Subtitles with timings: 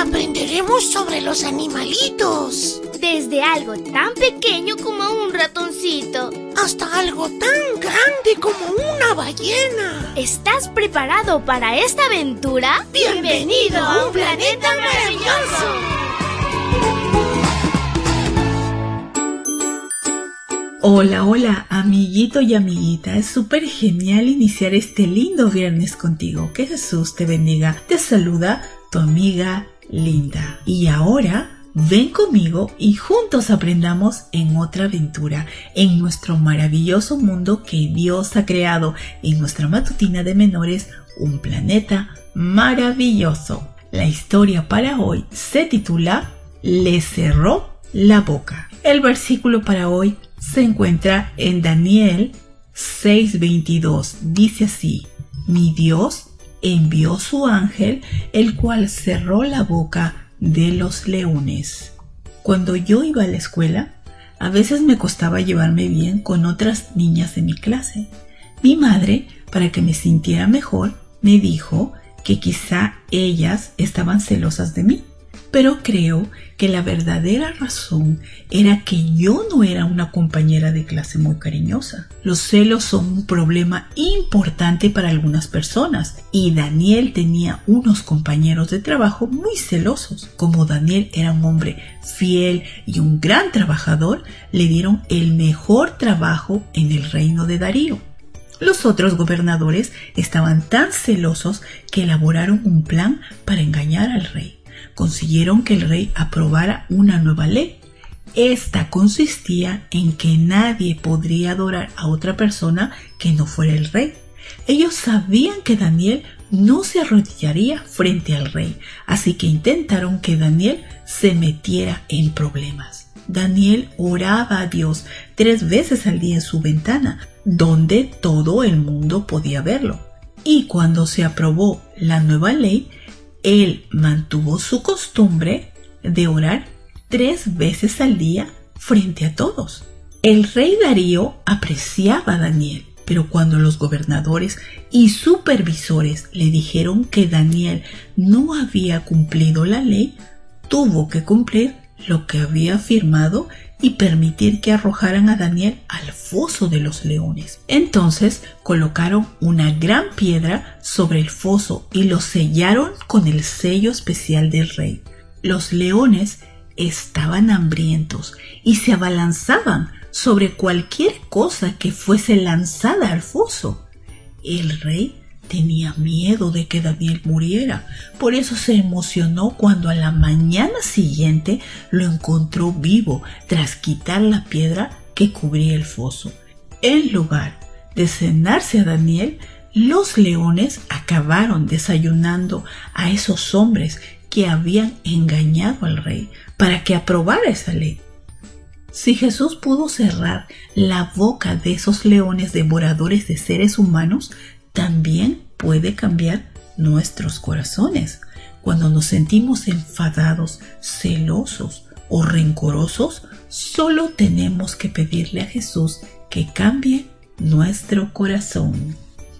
[0.00, 2.80] aprenderemos sobre los animalitos.
[3.00, 6.30] Desde algo tan pequeño como un ratoncito.
[6.56, 8.58] Hasta algo tan grande como
[8.94, 10.14] una ballena.
[10.16, 12.86] ¿Estás preparado para esta aventura?
[12.92, 15.66] Bienvenido a un planeta maravilloso.
[20.80, 23.18] Hola, hola, amiguito y amiguita.
[23.18, 26.52] Es súper genial iniciar este lindo viernes contigo.
[26.54, 27.76] Que Jesús te bendiga.
[27.86, 30.60] Te saluda tu amiga Linda.
[30.66, 37.90] Y ahora ven conmigo y juntos aprendamos en otra aventura, en nuestro maravilloso mundo que
[37.92, 43.66] Dios ha creado, en nuestra matutina de menores, un planeta maravilloso.
[43.90, 46.30] La historia para hoy se titula
[46.62, 48.68] Le cerró la boca.
[48.82, 52.32] El versículo para hoy se encuentra en Daniel
[52.74, 54.16] 6:22.
[54.22, 55.06] Dice así,
[55.46, 56.29] mi Dios
[56.62, 61.92] envió su ángel, el cual cerró la boca de los leones.
[62.42, 63.94] Cuando yo iba a la escuela,
[64.38, 68.08] a veces me costaba llevarme bien con otras niñas de mi clase.
[68.62, 71.92] Mi madre, para que me sintiera mejor, me dijo
[72.24, 75.04] que quizá ellas estaban celosas de mí
[75.50, 81.18] pero creo que la verdadera razón era que yo no era una compañera de clase
[81.18, 82.08] muy cariñosa.
[82.22, 88.80] Los celos son un problema importante para algunas personas y Daniel tenía unos compañeros de
[88.80, 90.28] trabajo muy celosos.
[90.36, 96.62] Como Daniel era un hombre fiel y un gran trabajador, le dieron el mejor trabajo
[96.74, 97.98] en el reino de Darío.
[98.60, 104.59] Los otros gobernadores estaban tan celosos que elaboraron un plan para engañar al rey
[104.94, 107.76] consiguieron que el rey aprobara una nueva ley.
[108.34, 114.14] Esta consistía en que nadie podría adorar a otra persona que no fuera el rey.
[114.66, 120.84] Ellos sabían que Daniel no se arrodillaría frente al rey, así que intentaron que Daniel
[121.04, 123.08] se metiera en problemas.
[123.28, 129.26] Daniel oraba a Dios tres veces al día en su ventana, donde todo el mundo
[129.26, 130.00] podía verlo.
[130.42, 132.90] Y cuando se aprobó la nueva ley,
[133.42, 136.66] él mantuvo su costumbre de orar
[137.08, 139.84] tres veces al día frente a todos.
[140.22, 144.58] El rey Darío apreciaba a Daniel, pero cuando los gobernadores
[144.90, 147.82] y supervisores le dijeron que Daniel
[148.16, 150.16] no había cumplido la ley,
[150.68, 151.74] tuvo que cumplir
[152.06, 153.48] lo que había afirmado
[153.82, 157.60] y permitir que arrojaran a Daniel al foso de los leones.
[157.68, 164.50] Entonces colocaron una gran piedra sobre el foso y lo sellaron con el sello especial
[164.50, 165.02] del rey.
[165.42, 166.40] Los leones
[166.76, 173.86] estaban hambrientos y se abalanzaban sobre cualquier cosa que fuese lanzada al foso.
[174.42, 175.19] El rey
[175.50, 177.86] tenía miedo de que Daniel muriera.
[178.18, 184.44] Por eso se emocionó cuando a la mañana siguiente lo encontró vivo tras quitar la
[184.44, 186.32] piedra que cubría el foso.
[186.80, 187.58] En lugar
[187.94, 189.38] de cenarse a Daniel,
[189.74, 194.00] los leones acabaron desayunando a esos hombres
[194.30, 198.00] que habían engañado al rey para que aprobara esa ley.
[198.92, 204.32] Si Jesús pudo cerrar la boca de esos leones devoradores de seres humanos,
[204.90, 208.22] también puede cambiar nuestros corazones.
[208.60, 217.06] Cuando nos sentimos enfadados, celosos o rencorosos, solo tenemos que pedirle a Jesús que cambie
[217.38, 218.96] nuestro corazón.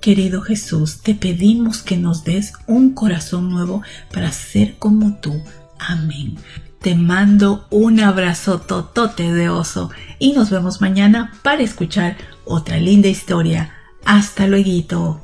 [0.00, 5.42] Querido Jesús, te pedimos que nos des un corazón nuevo para ser como tú.
[5.78, 6.36] Amén.
[6.80, 12.16] Te mando un abrazo totote de oso y nos vemos mañana para escuchar
[12.46, 13.74] otra linda historia.
[14.06, 15.23] Hasta luego.